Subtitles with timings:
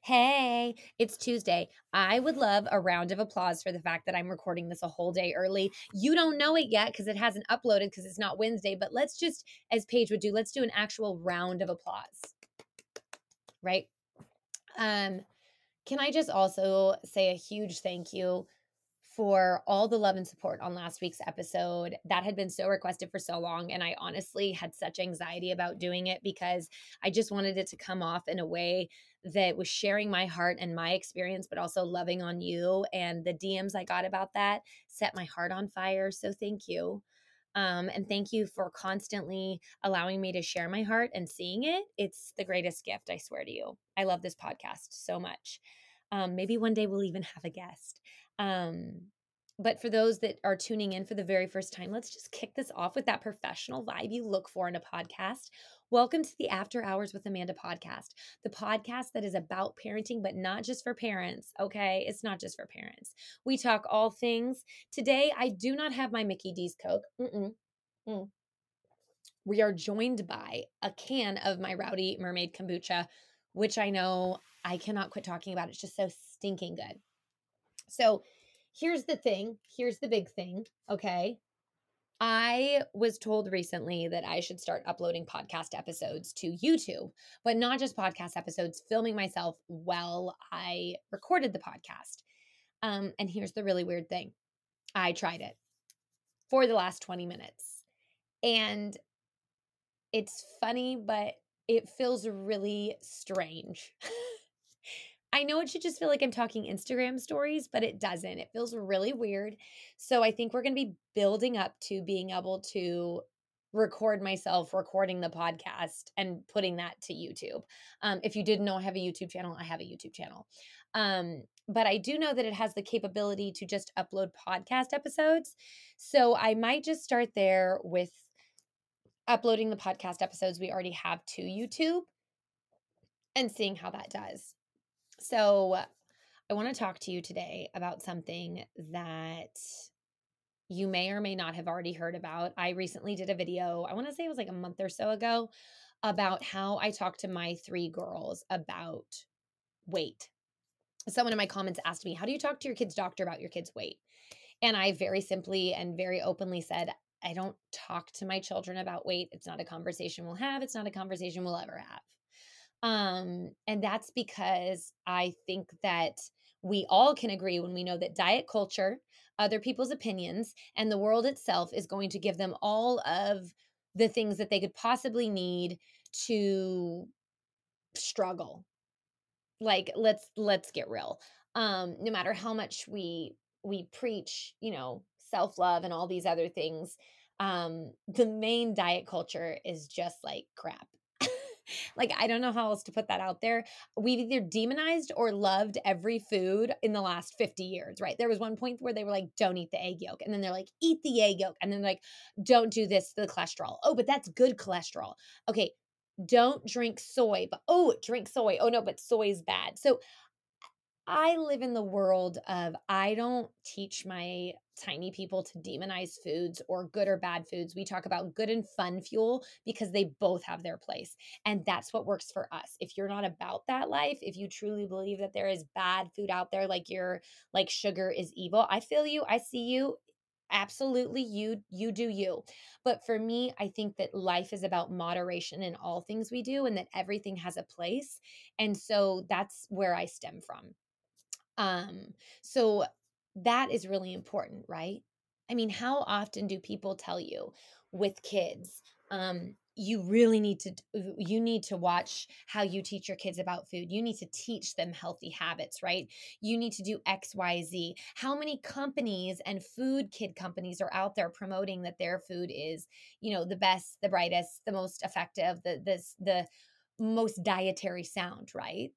[0.00, 1.68] Hey, it's Tuesday.
[1.92, 4.88] I would love a round of applause for the fact that I'm recording this a
[4.88, 5.70] whole day early.
[5.92, 9.18] You don't know it yet because it hasn't uploaded because it's not Wednesday, but let's
[9.18, 12.34] just, as Paige would do, let's do an actual round of applause.
[13.62, 13.86] Right?
[14.78, 15.20] Um,
[15.84, 18.46] can I just also say a huge thank you
[19.18, 21.96] for all the love and support on last week's episode.
[22.04, 23.72] That had been so requested for so long.
[23.72, 26.68] And I honestly had such anxiety about doing it because
[27.02, 28.88] I just wanted it to come off in a way
[29.24, 32.84] that was sharing my heart and my experience, but also loving on you.
[32.92, 36.10] And the DMs I got about that set my heart on fire.
[36.10, 37.02] So thank you.
[37.54, 41.84] Um, and thank you for constantly allowing me to share my heart and seeing it.
[41.96, 43.76] It's the greatest gift, I swear to you.
[43.96, 45.60] I love this podcast so much.
[46.12, 48.00] Um, maybe one day we'll even have a guest.
[48.38, 49.00] Um,
[49.58, 52.54] but for those that are tuning in for the very first time, let's just kick
[52.54, 55.50] this off with that professional vibe you look for in a podcast.
[55.90, 58.08] Welcome to the After Hours with Amanda podcast,
[58.44, 61.50] the podcast that is about parenting, but not just for parents.
[61.58, 62.04] Okay.
[62.06, 63.14] It's not just for parents.
[63.46, 64.64] We talk all things.
[64.92, 67.04] Today, I do not have my Mickey D's Coke.
[67.18, 67.54] Mm-mm.
[68.06, 68.28] Mm.
[69.46, 73.06] We are joined by a can of my Rowdy Mermaid kombucha,
[73.54, 75.70] which I know I cannot quit talking about.
[75.70, 77.00] It's just so stinking good.
[77.88, 78.24] So,
[78.78, 80.66] here's the thing here's the big thing.
[80.90, 81.38] Okay.
[82.20, 87.12] I was told recently that I should start uploading podcast episodes to YouTube,
[87.44, 92.22] but not just podcast episodes, filming myself while I recorded the podcast.
[92.82, 94.32] Um, and here's the really weird thing
[94.94, 95.56] I tried it
[96.50, 97.84] for the last 20 minutes.
[98.42, 98.96] And
[100.12, 101.34] it's funny, but
[101.68, 103.92] it feels really strange.
[105.32, 108.38] I know it should just feel like I'm talking Instagram stories, but it doesn't.
[108.38, 109.56] It feels really weird.
[109.96, 113.20] So I think we're going to be building up to being able to
[113.72, 117.62] record myself recording the podcast and putting that to YouTube.
[118.02, 120.46] Um, if you didn't know I have a YouTube channel, I have a YouTube channel.
[120.94, 125.54] Um, but I do know that it has the capability to just upload podcast episodes.
[125.98, 128.10] So I might just start there with
[129.26, 132.00] uploading the podcast episodes we already have to YouTube
[133.36, 134.54] and seeing how that does.
[135.20, 135.84] So, uh,
[136.50, 139.58] I want to talk to you today about something that
[140.68, 142.52] you may or may not have already heard about.
[142.56, 144.88] I recently did a video, I want to say it was like a month or
[144.88, 145.50] so ago,
[146.02, 149.24] about how I talked to my three girls about
[149.86, 150.28] weight.
[151.08, 153.40] Someone in my comments asked me, How do you talk to your kid's doctor about
[153.40, 153.96] your kid's weight?
[154.62, 156.90] And I very simply and very openly said,
[157.24, 159.28] I don't talk to my children about weight.
[159.32, 160.62] It's not a conversation we'll have.
[160.62, 162.00] It's not a conversation we'll ever have.
[162.82, 166.16] Um, and that's because I think that
[166.62, 168.98] we all can agree when we know that diet culture,
[169.38, 173.52] other people's opinions, and the world itself is going to give them all of
[173.94, 175.78] the things that they could possibly need
[176.26, 177.06] to
[177.96, 178.64] struggle.
[179.60, 181.18] Like let's let's get real.
[181.54, 183.34] Um, no matter how much we
[183.64, 186.96] we preach, you know, self-love and all these other things,
[187.40, 190.86] um, the main diet culture is just like crap
[191.96, 193.64] like I don't know how else to put that out there.
[193.96, 198.16] We've either demonized or loved every food in the last 50 years, right?
[198.18, 200.20] There was one point where they were like, don't eat the egg yolk.
[200.24, 201.56] And then they're like, eat the egg yolk.
[201.62, 202.02] And then like,
[202.42, 203.76] don't do this, the cholesterol.
[203.84, 205.14] Oh, but that's good cholesterol.
[205.48, 205.70] Okay.
[206.26, 208.58] Don't drink soy, but oh, drink soy.
[208.60, 209.78] Oh no, but soy is bad.
[209.78, 210.00] So
[211.10, 216.60] I live in the world of I don't teach my tiny people to demonize foods
[216.68, 217.74] or good or bad foods.
[217.74, 221.16] We talk about good and fun fuel because they both have their place.
[221.46, 222.76] And that's what works for us.
[222.78, 226.28] If you're not about that life, if you truly believe that there is bad food
[226.28, 227.22] out there like you're
[227.54, 229.96] like sugar is evil, I feel you, I see you
[230.50, 232.42] absolutely you you do you
[232.82, 236.64] but for me i think that life is about moderation in all things we do
[236.64, 238.18] and that everything has a place
[238.58, 240.74] and so that's where i stem from
[241.58, 242.84] um, so
[243.36, 245.00] that is really important, right?
[245.50, 247.52] I mean, how often do people tell you
[247.92, 250.74] with kids, um, you really need to
[251.18, 253.92] you need to watch how you teach your kids about food.
[253.92, 256.08] You need to teach them healthy habits right?
[256.40, 261.30] You need to do xyz how many companies and food kid companies are out there
[261.30, 262.88] promoting that their food is
[263.20, 266.46] you know the best the brightest the most effective the this the
[266.98, 268.90] most dietary sound right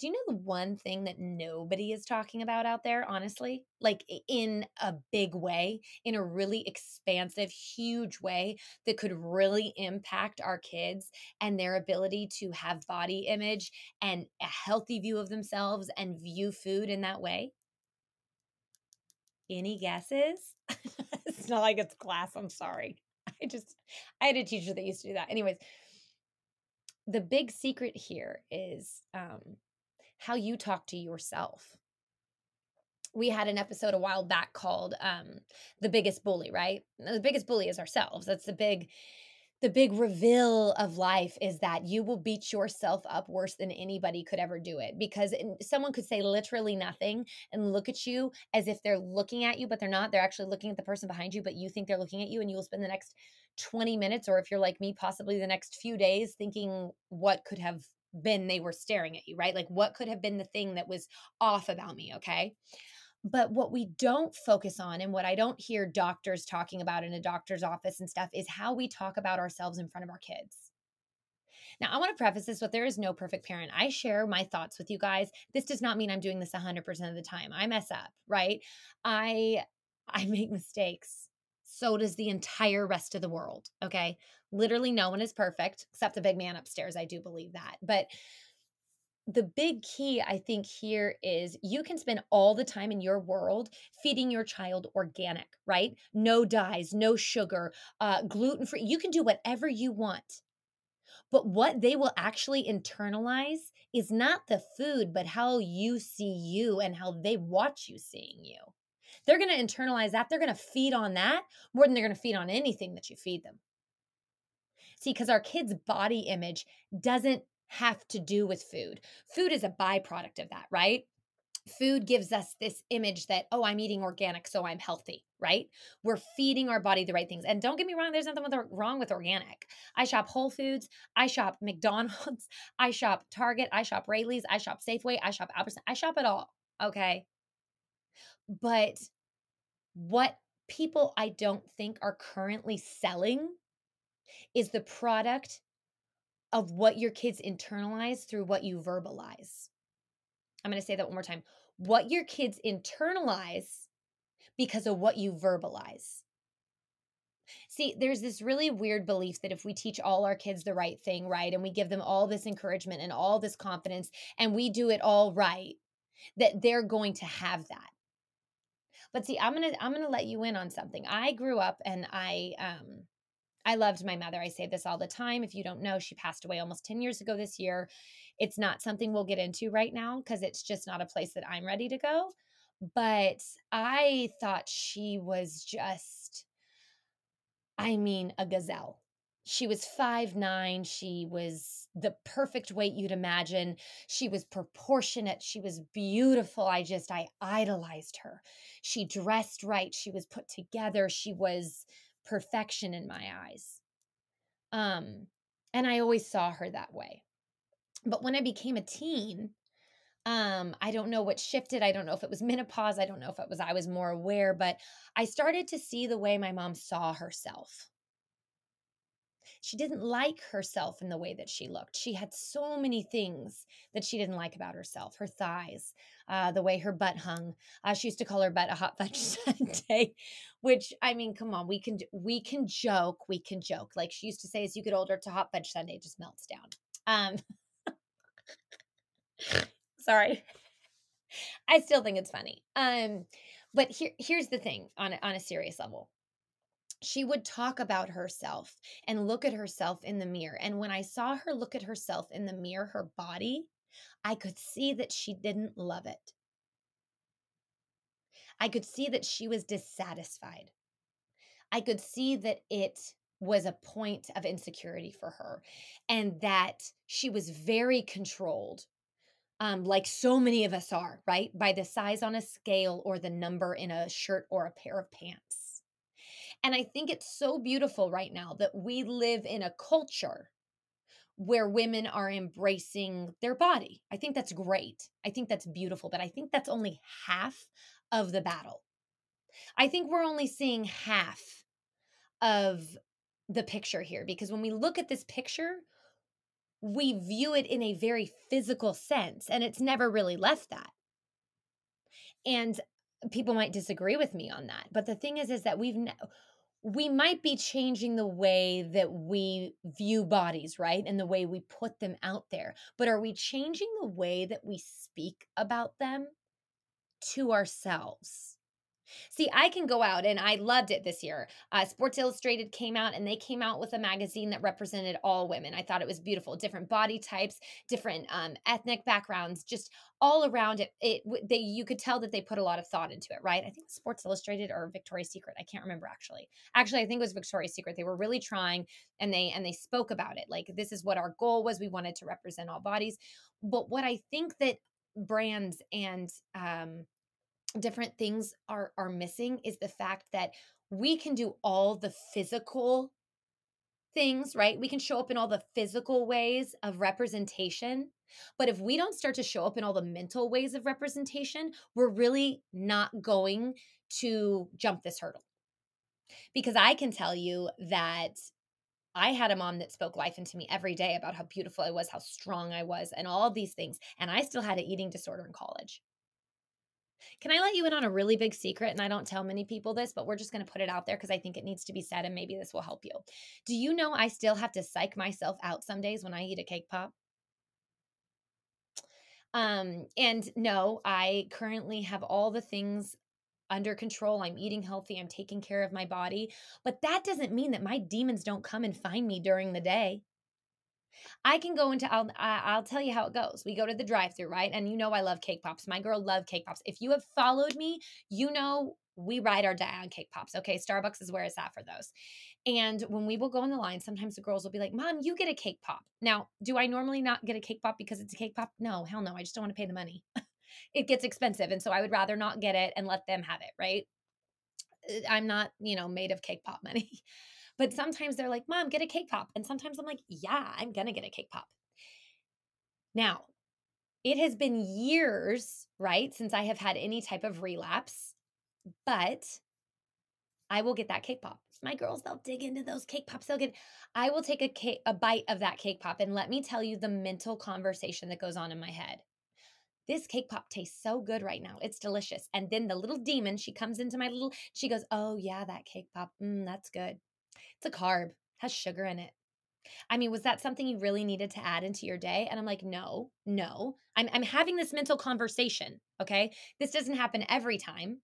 [0.00, 3.64] do you know the one thing that nobody is talking about out there, honestly?
[3.82, 8.56] Like in a big way, in a really expansive, huge way
[8.86, 11.10] that could really impact our kids
[11.42, 13.70] and their ability to have body image
[14.00, 17.52] and a healthy view of themselves and view food in that way?
[19.50, 20.54] Any guesses?
[21.26, 22.30] it's not like it's class.
[22.34, 22.96] I'm sorry.
[23.42, 23.76] I just,
[24.20, 25.28] I had a teacher that used to do that.
[25.28, 25.56] Anyways,
[27.06, 29.40] the big secret here is um,
[30.20, 31.76] how you talk to yourself.
[33.14, 35.40] We had an episode a while back called um,
[35.80, 36.82] The Biggest Bully, right?
[36.98, 38.26] The biggest bully is ourselves.
[38.26, 38.88] That's the big
[39.62, 44.24] the big reveal of life is that you will beat yourself up worse than anybody
[44.24, 48.68] could ever do it because someone could say literally nothing and look at you as
[48.68, 51.34] if they're looking at you but they're not they're actually looking at the person behind
[51.34, 53.14] you but you think they're looking at you and you'll spend the next
[53.58, 57.58] 20 minutes or if you're like me possibly the next few days thinking what could
[57.58, 57.82] have
[58.22, 60.88] been they were staring at you right like what could have been the thing that
[60.88, 61.06] was
[61.40, 62.54] off about me okay
[63.24, 67.12] but what we don't focus on, and what I don't hear doctors talking about in
[67.12, 70.18] a doctor's office and stuff, is how we talk about ourselves in front of our
[70.18, 70.56] kids.
[71.80, 73.72] Now, I want to preface this with there is no perfect parent.
[73.76, 75.30] I share my thoughts with you guys.
[75.54, 77.52] This does not mean I'm doing this 100% of the time.
[77.52, 78.60] I mess up, right?
[79.04, 79.64] I
[80.08, 81.29] I make mistakes.
[81.72, 84.18] So does the entire rest of the world, okay?
[84.52, 86.96] Literally no one is perfect except the big man upstairs.
[86.96, 87.76] I do believe that.
[87.80, 88.06] But
[89.26, 93.20] the big key I think here is you can spend all the time in your
[93.20, 93.70] world
[94.02, 95.92] feeding your child organic, right?
[96.12, 98.82] No dyes, no sugar, uh, gluten free.
[98.82, 100.42] You can do whatever you want.
[101.30, 106.80] But what they will actually internalize is not the food, but how you see you
[106.80, 108.56] and how they watch you seeing you.
[109.30, 110.26] They're going to internalize that.
[110.28, 111.42] They're going to feed on that
[111.72, 113.60] more than they're going to feed on anything that you feed them.
[114.98, 116.66] See, because our kids' body image
[116.98, 119.00] doesn't have to do with food.
[119.32, 121.04] Food is a byproduct of that, right?
[121.78, 125.66] Food gives us this image that, oh, I'm eating organic, so I'm healthy, right?
[126.02, 127.44] We're feeding our body the right things.
[127.46, 129.68] And don't get me wrong, there's nothing wrong with organic.
[129.96, 132.48] I shop Whole Foods, I shop McDonald's,
[132.80, 136.24] I shop Target, I shop Raley's, I shop Safeway, I shop Albertsons, I shop it
[136.24, 136.52] all,
[136.82, 137.26] okay?
[138.60, 138.96] But
[139.94, 140.36] what
[140.68, 143.48] people I don't think are currently selling
[144.54, 145.60] is the product
[146.52, 149.68] of what your kids internalize through what you verbalize.
[150.64, 151.42] I'm going to say that one more time.
[151.78, 153.86] What your kids internalize
[154.56, 156.22] because of what you verbalize.
[157.68, 161.00] See, there's this really weird belief that if we teach all our kids the right
[161.00, 164.70] thing, right, and we give them all this encouragement and all this confidence and we
[164.70, 165.74] do it all right,
[166.36, 167.90] that they're going to have that.
[169.12, 171.04] But see, I'm to I'm to let you in on something.
[171.08, 173.04] I grew up and I um
[173.64, 174.40] I loved my mother.
[174.40, 175.44] I say this all the time.
[175.44, 177.88] If you don't know, she passed away almost 10 years ago this year.
[178.38, 181.48] It's not something we'll get into right now because it's just not a place that
[181.48, 182.30] I'm ready to go.
[182.94, 186.46] But I thought she was just,
[187.76, 189.00] I mean, a gazelle.
[189.44, 190.84] She was five nine.
[190.84, 193.76] She was the perfect weight you'd imagine.
[194.06, 195.42] She was proportionate.
[195.42, 196.66] She was beautiful.
[196.66, 198.42] I just, I idolized her.
[198.82, 199.94] She dressed right.
[199.94, 201.08] She was put together.
[201.08, 201.84] She was
[202.24, 203.80] perfection in my eyes.
[204.72, 205.26] Um,
[205.72, 207.22] and I always saw her that way.
[208.06, 209.50] But when I became a teen,
[210.26, 211.82] um, I don't know what shifted.
[211.82, 212.98] I don't know if it was menopause.
[212.98, 214.76] I don't know if it was I was more aware, but
[215.16, 217.90] I started to see the way my mom saw herself
[219.62, 221.96] she didn't like herself in the way that she looked.
[221.96, 225.92] She had so many things that she didn't like about herself her thighs,
[226.28, 227.54] uh, the way her butt hung.
[227.84, 230.12] Uh, she used to call her butt a hot fudge sundae,
[230.62, 233.92] which I mean, come on, we can we can joke, we can joke.
[233.96, 236.46] Like she used to say, as you get older, to hot fudge sundae just melts
[236.46, 237.36] down.
[237.86, 237.94] Um,
[239.98, 240.42] sorry,
[241.68, 242.62] I still think it's funny.
[242.76, 243.26] Um,
[243.74, 246.08] but here here's the thing on on a serious level
[247.02, 248.74] she would talk about herself
[249.06, 250.58] and look at herself in the mirror.
[250.60, 253.64] And when I saw her look at herself in the mirror, her body,
[254.24, 256.32] I could see that she didn't love it.
[258.58, 260.70] I could see that she was dissatisfied.
[261.72, 262.98] I could see that it
[263.40, 265.62] was a point of insecurity for her
[266.08, 268.84] and that she was very controlled
[269.60, 271.50] um, like so many of us are, right?
[271.56, 274.98] By the size on a scale or the number in a shirt or a pair
[274.98, 275.59] of pants.
[276.62, 280.50] And I think it's so beautiful right now that we live in a culture
[281.36, 284.02] where women are embracing their body.
[284.12, 285.08] I think that's great.
[285.24, 287.66] I think that's beautiful, but I think that's only half
[288.12, 288.82] of the battle.
[289.78, 291.40] I think we're only seeing half
[292.42, 292.82] of
[293.48, 295.76] the picture here because when we look at this picture,
[296.82, 300.90] we view it in a very physical sense and it's never really left that.
[302.46, 302.78] And
[303.30, 306.14] people might disagree with me on that, but the thing is is that we've ne-
[306.82, 311.04] we might be changing the way that we view bodies, right?
[311.06, 312.74] And the way we put them out there.
[312.96, 316.26] But are we changing the way that we speak about them
[317.34, 318.56] to ourselves?
[319.30, 321.48] See, I can go out and I loved it this year.
[321.72, 325.48] Uh, Sports Illustrated came out and they came out with a magazine that represented all
[325.48, 325.74] women.
[325.74, 329.90] I thought it was beautiful, different body types, different um, ethnic backgrounds, just
[330.20, 330.92] all around it.
[331.00, 333.64] It they you could tell that they put a lot of thought into it, right?
[333.66, 336.48] I think Sports Illustrated or Victoria's Secret, I can't remember actually.
[336.74, 337.96] Actually, I think it was Victoria's Secret.
[337.96, 338.86] They were really trying
[339.20, 340.44] and they and they spoke about it.
[340.48, 341.80] Like this is what our goal was.
[341.80, 343.16] We wanted to represent all bodies.
[343.62, 344.76] But what I think that
[345.16, 347.04] brands and um
[347.78, 350.50] different things are are missing is the fact that
[350.90, 353.12] we can do all the physical
[354.14, 354.78] things, right?
[354.78, 358.10] We can show up in all the physical ways of representation.
[358.58, 361.72] But if we don't start to show up in all the mental ways of representation,
[361.94, 363.74] we're really not going
[364.20, 365.44] to jump this hurdle.
[366.54, 368.38] Because I can tell you that
[369.14, 371.90] I had a mom that spoke life into me every day about how beautiful I
[371.90, 373.98] was, how strong I was, and all these things.
[374.18, 376.02] And I still had an eating disorder in college.
[377.40, 378.90] Can I let you in on a really big secret?
[378.90, 381.06] And I don't tell many people this, but we're just going to put it out
[381.06, 383.12] there because I think it needs to be said and maybe this will help you.
[383.66, 386.58] Do you know I still have to psych myself out some days when I eat
[386.58, 387.12] a cake pop?
[389.52, 393.16] Um, and no, I currently have all the things
[393.68, 394.42] under control.
[394.42, 395.18] I'm eating healthy.
[395.18, 396.52] I'm taking care of my body.
[396.84, 400.22] But that doesn't mean that my demons don't come and find me during the day.
[401.44, 403.62] I can go into I'll I'll tell you how it goes.
[403.64, 404.70] We go to the drive-through, right?
[404.72, 405.88] And you know I love cake pops.
[405.88, 406.82] My girl love cake pops.
[406.84, 410.54] If you have followed me, you know we ride our die on cake pops.
[410.54, 412.10] Okay, Starbucks is where it's at for those.
[412.66, 415.18] And when we will go in the line, sometimes the girls will be like, "Mom,
[415.22, 418.20] you get a cake pop." Now, do I normally not get a cake pop because
[418.20, 418.70] it's a cake pop?
[418.78, 419.34] No, hell no.
[419.34, 420.22] I just don't want to pay the money.
[420.94, 423.60] it gets expensive, and so I would rather not get it and let them have
[423.60, 424.06] it, right?
[425.08, 427.10] Uh, I'm not, you know, made of cake pop money.
[427.80, 429.48] But sometimes they're like, Mom, get a cake pop.
[429.56, 431.64] And sometimes I'm like, Yeah, I'm going to get a cake pop.
[433.14, 433.44] Now,
[434.22, 438.34] it has been years, right, since I have had any type of relapse,
[439.06, 439.42] but
[440.68, 441.58] I will get that cake pop.
[441.82, 443.46] My girls, they'll dig into those cake pops.
[443.46, 443.72] They'll get,
[444.14, 446.20] I will take a cake, a bite of that cake pop.
[446.20, 449.20] And let me tell you the mental conversation that goes on in my head.
[450.06, 451.78] This cake pop tastes so good right now.
[451.80, 452.46] It's delicious.
[452.52, 455.86] And then the little demon, she comes into my little, she goes, Oh, yeah, that
[455.86, 456.30] cake pop.
[456.42, 457.16] Mm, that's good.
[457.76, 459.30] It's a carb, has sugar in it.
[460.08, 462.48] I mean, was that something you really needed to add into your day?
[462.50, 463.96] And I'm like, no, no.
[464.16, 466.00] I'm, I'm having this mental conversation.
[466.20, 466.52] Okay.
[466.78, 468.18] This doesn't happen every time,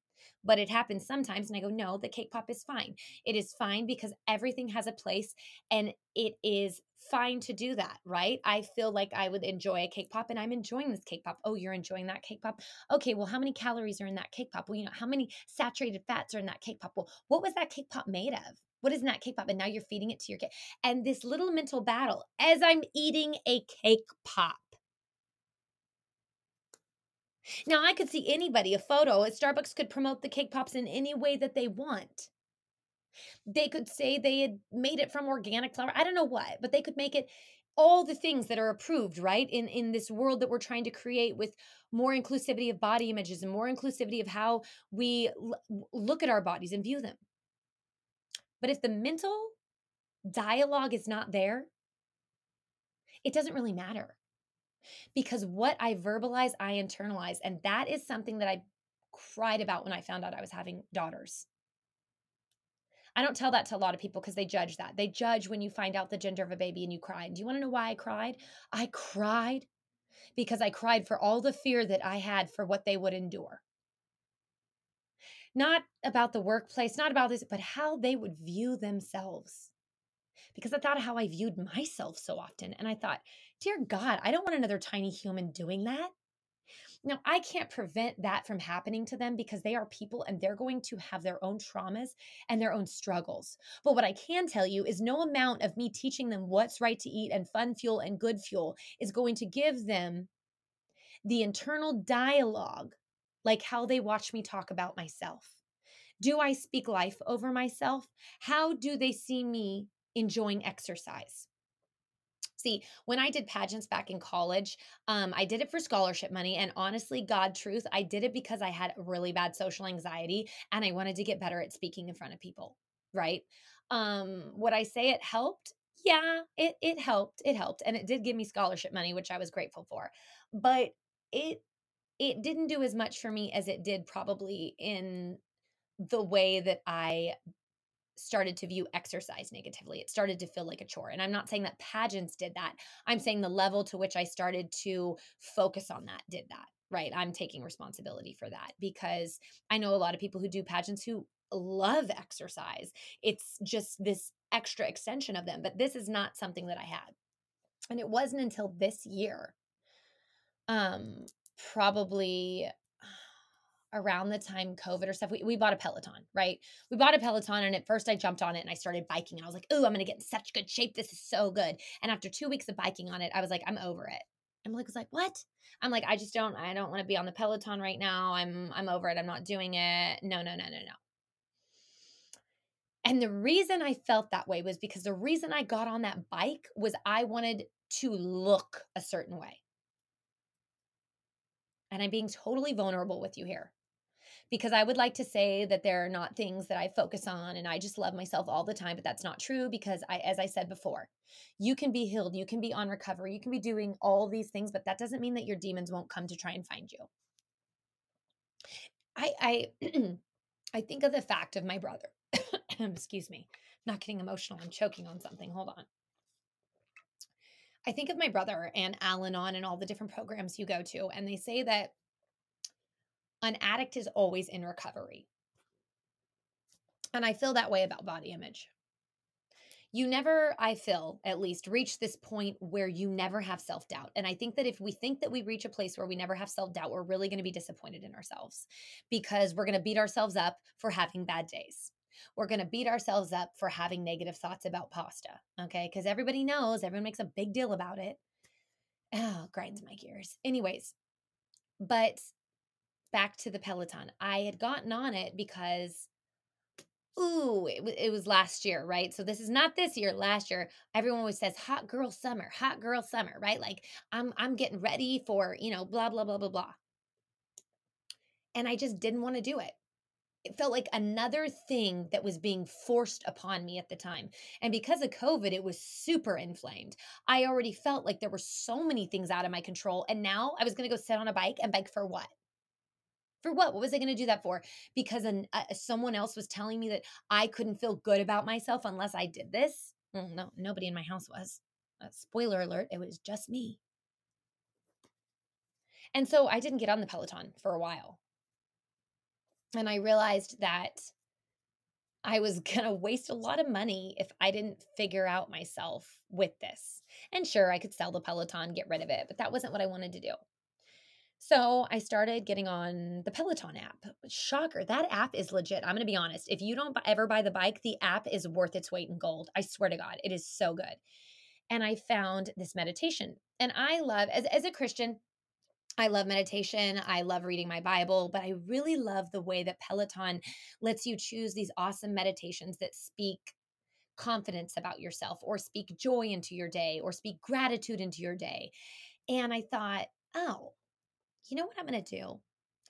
[0.45, 1.49] but it happens sometimes.
[1.49, 2.95] And I go, no, the cake pop is fine.
[3.25, 5.35] It is fine because everything has a place
[5.71, 8.40] and it is fine to do that, right?
[8.45, 11.38] I feel like I would enjoy a cake pop and I'm enjoying this cake pop.
[11.45, 12.61] Oh, you're enjoying that cake pop?
[12.90, 14.69] Okay, well, how many calories are in that cake pop?
[14.69, 16.93] Well, you know, how many saturated fats are in that cake pop?
[16.97, 18.61] Well, what was that cake pop made of?
[18.80, 19.49] What is that cake pop?
[19.49, 20.50] And now you're feeding it to your kid.
[20.85, 24.56] And this little mental battle as I'm eating a cake pop.
[27.66, 30.88] Now, I could see anybody, a photo, at Starbucks could promote the cake pops in
[30.88, 32.28] any way that they want.
[33.47, 35.92] They could say they had made it from organic flour.
[35.95, 37.28] I don't know what, but they could make it
[37.76, 39.49] all the things that are approved, right?
[39.50, 41.54] In in this world that we're trying to create with
[41.92, 46.40] more inclusivity of body images and more inclusivity of how we l- look at our
[46.40, 47.16] bodies and view them.
[48.60, 49.36] But if the mental
[50.30, 51.64] dialogue is not there,
[53.25, 54.16] it doesn't really matter.
[55.14, 57.38] Because what I verbalize, I internalize.
[57.42, 58.62] And that is something that I
[59.34, 61.46] cried about when I found out I was having daughters.
[63.16, 64.96] I don't tell that to a lot of people because they judge that.
[64.96, 67.25] They judge when you find out the gender of a baby and you cry.
[67.25, 68.36] And Do you want to know why I cried?
[68.72, 69.64] I cried
[70.36, 73.62] because I cried for all the fear that I had for what they would endure
[75.56, 79.70] not about the workplace, not about this, but how they would view themselves.
[80.54, 82.75] Because I thought how I viewed myself so often.
[82.75, 83.20] And I thought,
[83.60, 86.10] dear God, I don't want another tiny human doing that.
[87.04, 90.56] Now, I can't prevent that from happening to them because they are people and they're
[90.56, 92.08] going to have their own traumas
[92.48, 93.56] and their own struggles.
[93.84, 96.98] But what I can tell you is no amount of me teaching them what's right
[96.98, 100.26] to eat and fun fuel and good fuel is going to give them
[101.25, 102.94] the internal dialogue
[103.47, 105.49] like how they watch me talk about myself?
[106.21, 108.07] Do I speak life over myself?
[108.41, 111.47] How do they see me enjoying exercise?
[112.57, 116.57] See, when I did pageants back in college, um, I did it for scholarship money.
[116.57, 120.85] And honestly, God truth, I did it because I had really bad social anxiety and
[120.85, 122.76] I wanted to get better at speaking in front of people.
[123.12, 123.43] Right.
[123.91, 125.75] Um, would I say it helped?
[126.05, 127.43] Yeah, it it helped.
[127.45, 127.83] It helped.
[127.87, 130.11] And it did give me scholarship money, which I was grateful for.
[130.53, 130.91] But
[131.31, 131.62] it
[132.18, 135.38] it didn't do as much for me as it did probably in
[135.99, 137.35] the way that I
[138.16, 140.00] started to view exercise negatively.
[140.00, 141.11] It started to feel like a chore.
[141.11, 142.75] And I'm not saying that pageants did that.
[143.06, 145.16] I'm saying the level to which I started to
[145.54, 146.66] focus on that did that.
[146.90, 147.12] Right.
[147.14, 151.02] I'm taking responsibility for that because I know a lot of people who do pageants
[151.02, 152.92] who love exercise.
[153.23, 155.61] It's just this extra extension of them.
[155.62, 157.12] But this is not something that I had.
[157.90, 159.54] And it wasn't until this year,
[160.68, 161.26] um,
[161.72, 162.68] probably
[163.94, 166.58] around the time COVID or stuff, we, we bought a Peloton, right?
[166.90, 169.38] We bought a Peloton and at first I jumped on it and I started biking
[169.38, 170.94] and I was like, oh, I'm gonna get in such good shape.
[170.94, 171.76] This is so good.
[172.02, 174.22] And after two weeks of biking on it, I was like, I'm over it.
[174.64, 175.32] And Malik was like, what?
[175.80, 178.34] I'm like, I just don't, I don't want to be on the Peloton right now.
[178.34, 179.18] I'm I'm over it.
[179.18, 180.18] I'm not doing it.
[180.22, 180.92] No, no, no, no, no.
[183.04, 186.28] And the reason I felt that way was because the reason I got on that
[186.28, 187.62] bike was I wanted
[188.00, 189.60] to look a certain way.
[191.90, 193.73] And I'm being totally vulnerable with you here
[194.50, 197.57] because I would like to say that there are not things that I focus on
[197.57, 200.38] and I just love myself all the time, but that's not true because I as
[200.38, 201.09] I said before,
[201.59, 204.50] you can be healed, you can be on recovery, you can be doing all these
[204.50, 206.99] things, but that doesn't mean that your demons won't come to try and find you.
[209.16, 209.66] I I
[210.75, 212.09] I think of the fact of my brother.
[212.81, 213.49] Excuse me.
[213.87, 214.59] Not getting emotional.
[214.62, 215.50] I'm choking on something.
[215.50, 215.85] Hold on.
[217.87, 220.83] I think of my brother and Al Anon and all the different programs you go
[220.83, 221.93] to, and they say that
[223.43, 225.26] an addict is always in recovery.
[227.14, 228.69] And I feel that way about body image.
[229.93, 234.11] You never, I feel at least, reach this point where you never have self doubt.
[234.16, 236.35] And I think that if we think that we reach a place where we never
[236.35, 238.66] have self doubt, we're really going to be disappointed in ourselves
[239.11, 241.93] because we're going to beat ourselves up for having bad days.
[242.37, 245.30] We're going to beat ourselves up for having negative thoughts about pasta.
[245.61, 245.88] Okay.
[245.92, 248.16] Because everybody knows, everyone makes a big deal about it.
[249.14, 250.37] Oh, grinds my gears.
[250.44, 250.94] Anyways,
[251.80, 252.18] but
[253.12, 254.11] back to the Peloton.
[254.20, 256.08] I had gotten on it because
[257.18, 259.14] ooh, it, it, was last year, right?
[259.14, 260.68] So this is not this year, last year.
[260.94, 263.61] Everyone always says hot girl summer, hot girl summer, right?
[263.61, 266.73] Like I'm I'm getting ready for, you know, blah blah blah blah blah.
[268.54, 269.73] And I just didn't want to do it.
[270.47, 274.31] It felt like another thing that was being forced upon me at the time.
[274.62, 276.97] And because of COVID, it was super inflamed.
[277.26, 280.07] I already felt like there were so many things out of my control.
[280.09, 282.29] And now I was going to go sit on a bike and bike for what?
[283.43, 283.75] For what?
[283.75, 284.62] What was I going to do that for?
[284.95, 288.82] Because an, uh, someone else was telling me that I couldn't feel good about myself
[288.85, 289.93] unless I did this?
[290.15, 291.61] Well, no, nobody in my house was.
[292.02, 293.78] Uh, spoiler alert, it was just me.
[296.15, 298.19] And so I didn't get on the Peloton for a while.
[299.75, 301.00] And I realized that
[302.25, 306.19] I was going to waste a lot of money if I didn't figure out myself
[306.31, 307.02] with this.
[307.33, 309.83] And sure, I could sell the Peloton, get rid of it, but that wasn't what
[309.83, 310.33] I wanted to do.
[311.39, 313.99] So I started getting on the Peloton app.
[314.29, 315.85] Shocker, that app is legit.
[315.85, 316.49] I'm going to be honest.
[316.49, 319.50] If you don't ever buy the bike, the app is worth its weight in gold.
[319.55, 320.97] I swear to God, it is so good.
[321.69, 323.37] And I found this meditation.
[323.61, 325.19] And I love, as, as a Christian,
[325.99, 327.00] I love meditation.
[327.06, 330.41] I love reading my Bible, but I really love the way that Peloton
[330.82, 333.39] lets you choose these awesome meditations that speak
[334.17, 338.71] confidence about yourself or speak joy into your day or speak gratitude into your day.
[339.28, 340.73] And I thought, oh,
[341.49, 342.41] you know what I'm going to do?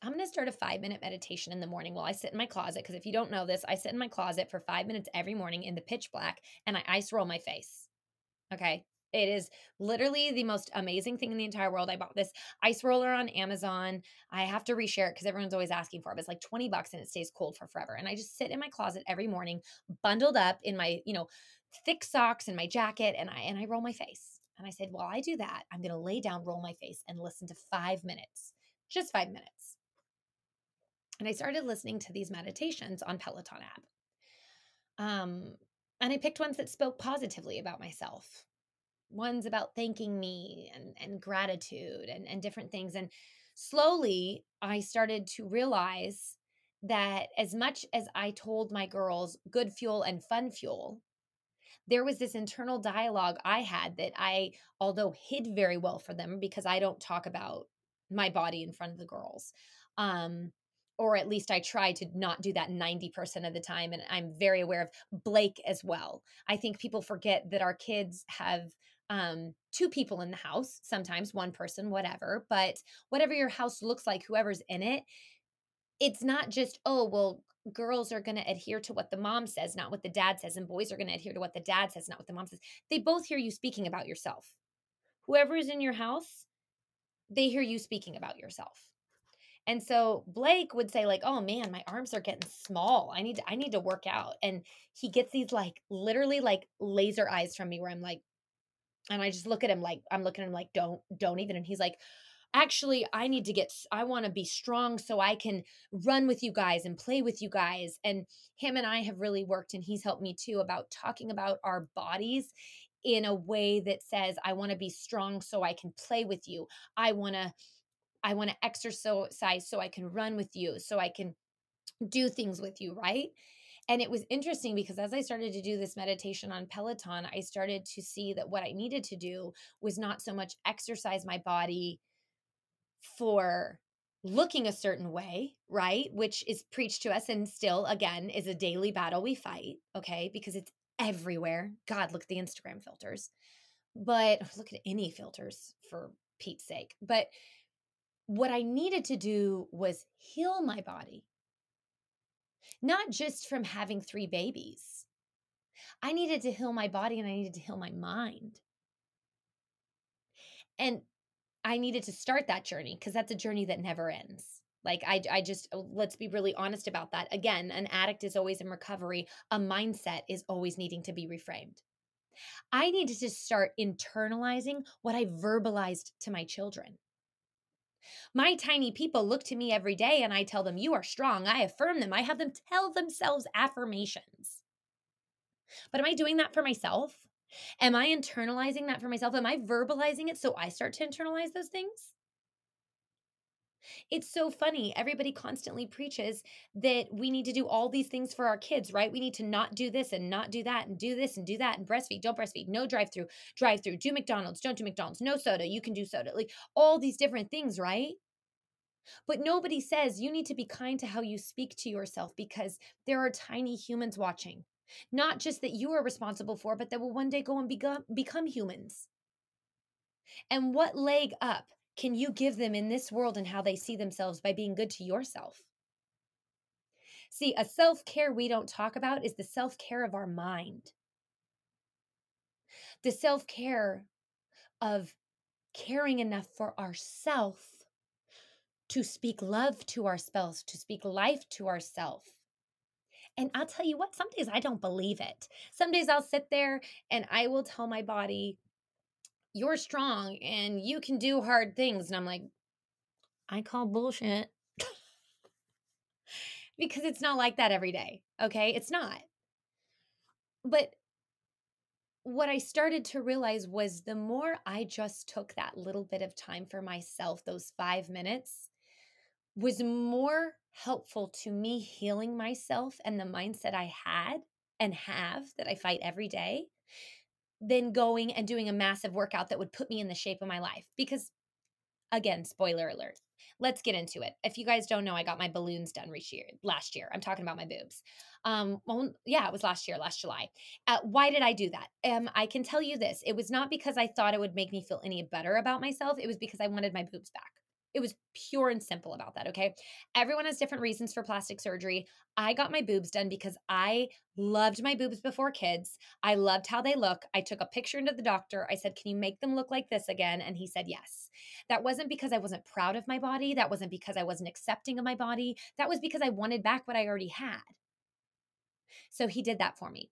[0.02, 2.38] I'm going to start a five minute meditation in the morning while I sit in
[2.38, 2.82] my closet.
[2.82, 5.34] Because if you don't know this, I sit in my closet for five minutes every
[5.34, 7.88] morning in the pitch black and I ice roll my face.
[8.52, 8.84] Okay.
[9.16, 9.48] It is
[9.78, 11.88] literally the most amazing thing in the entire world.
[11.90, 14.02] I bought this ice roller on Amazon.
[14.30, 16.18] I have to reshare it because everyone's always asking for it.
[16.18, 17.94] It's like 20 bucks and it stays cold for forever.
[17.94, 19.60] And I just sit in my closet every morning,
[20.02, 21.28] bundled up in my, you know,
[21.84, 24.40] thick socks and my jacket, and I and I roll my face.
[24.58, 27.18] And I said, while I do that, I'm to lay down, roll my face, and
[27.18, 28.52] listen to five minutes,
[28.88, 29.76] just five minutes.
[31.18, 33.82] And I started listening to these meditations on Peloton app.
[34.98, 35.54] Um,
[36.00, 38.44] and I picked ones that spoke positively about myself,
[39.10, 42.94] ones about thanking me and, and gratitude and, and different things.
[42.94, 43.10] And
[43.54, 46.36] slowly, I started to realize
[46.82, 51.00] that as much as I told my girls good fuel and fun fuel,
[51.88, 56.38] there was this internal dialogue I had that I, although hid very well for them
[56.40, 57.66] because I don't talk about
[58.10, 59.52] my body in front of the girls.
[59.98, 60.52] Um,
[60.98, 63.92] or at least I try to not do that 90% of the time.
[63.92, 66.22] And I'm very aware of Blake as well.
[66.48, 68.62] I think people forget that our kids have
[69.10, 72.44] um, two people in the house, sometimes one person, whatever.
[72.48, 72.76] But
[73.10, 75.02] whatever your house looks like, whoever's in it,
[76.00, 77.42] it's not just, oh, well,
[77.72, 80.56] girls are going to adhere to what the mom says, not what the dad says,
[80.56, 82.46] and boys are going to adhere to what the dad says, not what the mom
[82.46, 82.60] says.
[82.90, 84.46] They both hear you speaking about yourself.
[85.26, 86.44] Whoever is in your house,
[87.30, 88.86] they hear you speaking about yourself.
[89.66, 93.12] And so Blake would say like, "Oh man, my arms are getting small.
[93.14, 96.68] I need to, I need to work out." And he gets these like literally like
[96.78, 98.20] laser eyes from me where I'm like
[99.10, 101.56] and I just look at him like I'm looking at him like don't don't even
[101.56, 101.94] and he's like
[102.54, 106.42] actually I need to get I want to be strong so I can run with
[106.42, 109.82] you guys and play with you guys and him and I have really worked and
[109.82, 112.52] he's helped me too about talking about our bodies
[113.04, 116.48] in a way that says I want to be strong so I can play with
[116.48, 116.66] you.
[116.96, 117.52] I want to
[118.24, 119.30] I want to exercise
[119.68, 121.36] so I can run with you, so I can
[122.08, 123.28] do things with you, right?
[123.88, 127.40] And it was interesting because as I started to do this meditation on Peloton, I
[127.40, 131.38] started to see that what I needed to do was not so much exercise my
[131.38, 132.00] body
[133.16, 133.78] for
[134.24, 136.08] looking a certain way, right?
[136.12, 140.30] Which is preached to us and still, again, is a daily battle we fight, okay?
[140.32, 141.70] Because it's everywhere.
[141.86, 143.30] God, look at the Instagram filters.
[143.94, 146.96] But oh, look at any filters for Pete's sake.
[147.00, 147.26] But
[148.26, 151.24] what I needed to do was heal my body,
[152.82, 155.04] not just from having three babies.
[156.02, 158.60] I needed to heal my body and I needed to heal my mind.
[160.78, 161.00] And
[161.64, 164.44] I needed to start that journey because that's a journey that never ends.
[164.84, 167.28] Like I I just uh, let's be really honest about that.
[167.32, 169.26] Again, an addict is always in recovery.
[169.50, 171.78] A mindset is always needing to be reframed.
[172.72, 176.98] I needed to start internalizing what I verbalized to my children.
[178.34, 181.46] My tiny people look to me every day and I tell them, You are strong.
[181.46, 182.12] I affirm them.
[182.12, 184.62] I have them tell themselves affirmations.
[185.92, 187.18] But am I doing that for myself?
[187.80, 189.34] Am I internalizing that for myself?
[189.34, 192.12] Am I verbalizing it so I start to internalize those things?
[194.10, 194.92] It's so funny.
[194.96, 196.42] Everybody constantly preaches
[196.74, 199.12] that we need to do all these things for our kids, right?
[199.12, 201.58] We need to not do this and not do that and do this and do
[201.58, 205.20] that and breastfeed, don't breastfeed, no drive through, drive through, do McDonald's, don't do McDonald's,
[205.20, 208.14] no soda, you can do soda, like all these different things, right?
[209.26, 212.78] But nobody says you need to be kind to how you speak to yourself because
[213.06, 214.64] there are tiny humans watching.
[215.12, 218.04] Not just that you are responsible for, but that will one day go and become,
[218.14, 219.08] become humans.
[220.50, 223.96] And what leg up can you give them in this world and how they see
[223.96, 225.62] themselves by being good to yourself?
[227.30, 230.92] See, a self care we don't talk about is the self care of our mind,
[233.02, 234.06] the self care
[234.80, 235.14] of
[235.74, 237.84] caring enough for ourself
[238.88, 242.30] to speak love to ourselves, to speak life to ourselves.
[243.36, 245.48] And I'll tell you what, some days I don't believe it.
[245.72, 246.80] Some days I'll sit there
[247.10, 248.56] and I will tell my body,
[249.56, 252.08] you're strong and you can do hard things.
[252.08, 252.42] And I'm like,
[253.48, 254.50] I call bullshit.
[256.78, 258.22] because it's not like that every day.
[258.40, 258.74] Okay.
[258.74, 259.18] It's not.
[260.64, 260.90] But
[262.24, 266.34] what I started to realize was the more I just took that little bit of
[266.34, 268.68] time for myself, those five minutes,
[269.54, 274.38] was more helpful to me healing myself and the mindset I had
[274.78, 276.66] and have that I fight every day
[277.60, 280.48] than going and doing a massive workout that would put me in the shape of
[280.48, 280.86] my life.
[280.96, 281.30] Because,
[282.12, 283.18] again, spoiler alert,
[283.58, 284.32] let's get into it.
[284.44, 287.08] If you guys don't know, I got my balloons done year, last year.
[287.12, 288.02] I'm talking about my boobs.
[288.44, 290.48] Um, well, yeah, it was last year, last July.
[290.86, 292.10] Uh, why did I do that?
[292.10, 294.72] Um, I can tell you this: it was not because I thought it would make
[294.72, 296.18] me feel any better about myself.
[296.20, 297.55] It was because I wanted my boobs back.
[297.96, 298.14] It was
[298.50, 299.46] pure and simple about that.
[299.48, 299.74] Okay.
[300.14, 302.06] Everyone has different reasons for plastic surgery.
[302.36, 305.96] I got my boobs done because I loved my boobs before kids.
[306.22, 307.22] I loved how they look.
[307.34, 308.68] I took a picture into the doctor.
[308.70, 310.42] I said, Can you make them look like this again?
[310.42, 311.30] And he said, Yes.
[311.70, 313.54] That wasn't because I wasn't proud of my body.
[313.54, 315.56] That wasn't because I wasn't accepting of my body.
[315.78, 317.62] That was because I wanted back what I already had.
[319.10, 320.10] So he did that for me.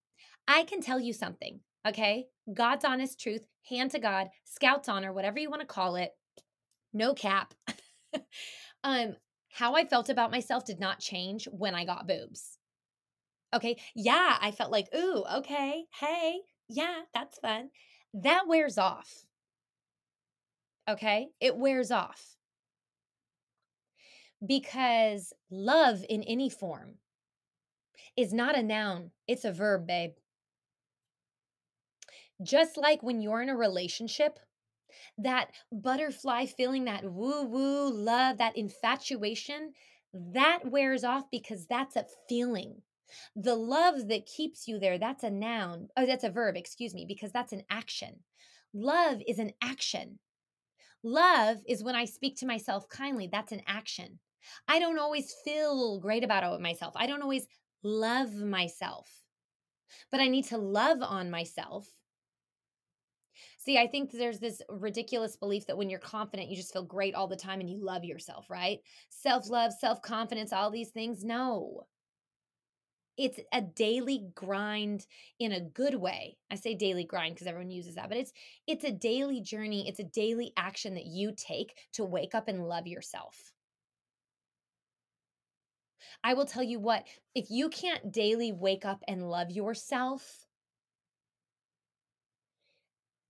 [0.48, 2.28] I can tell you something, okay?
[2.54, 6.12] God's honest truth, hand to God, Scout's honor, whatever you want to call it
[6.94, 7.54] no cap.
[8.84, 9.16] um,
[9.52, 12.58] how I felt about myself did not change when I got boobs.
[13.54, 13.76] Okay.
[13.94, 15.84] Yeah, I felt like, ooh, okay.
[16.00, 17.70] Hey, yeah, that's fun.
[18.12, 19.26] That wears off.
[20.88, 21.28] Okay.
[21.40, 22.36] It wears off.
[24.44, 26.96] Because love in any form
[28.16, 30.12] is not a noun, it's a verb, babe.
[32.42, 34.38] Just like when you're in a relationship
[35.18, 39.72] that butterfly feeling, that woo woo love, that infatuation,
[40.12, 42.82] that wears off because that's a feeling.
[43.36, 45.88] The love that keeps you there, that's a noun.
[45.96, 48.20] Oh, that's a verb, excuse me, because that's an action.
[48.72, 50.18] Love is an action.
[51.02, 53.28] Love is when I speak to myself kindly.
[53.30, 54.18] That's an action.
[54.68, 56.94] I don't always feel great about myself.
[56.96, 57.46] I don't always
[57.82, 59.08] love myself,
[60.10, 61.86] but I need to love on myself
[63.64, 67.14] See, I think there's this ridiculous belief that when you're confident, you just feel great
[67.14, 68.80] all the time and you love yourself, right?
[69.08, 71.24] Self love, self confidence, all these things.
[71.24, 71.86] No,
[73.16, 75.06] it's a daily grind
[75.38, 76.36] in a good way.
[76.50, 78.32] I say daily grind because everyone uses that, but it's
[78.66, 82.68] it's a daily journey, it's a daily action that you take to wake up and
[82.68, 83.52] love yourself.
[86.22, 90.43] I will tell you what, if you can't daily wake up and love yourself,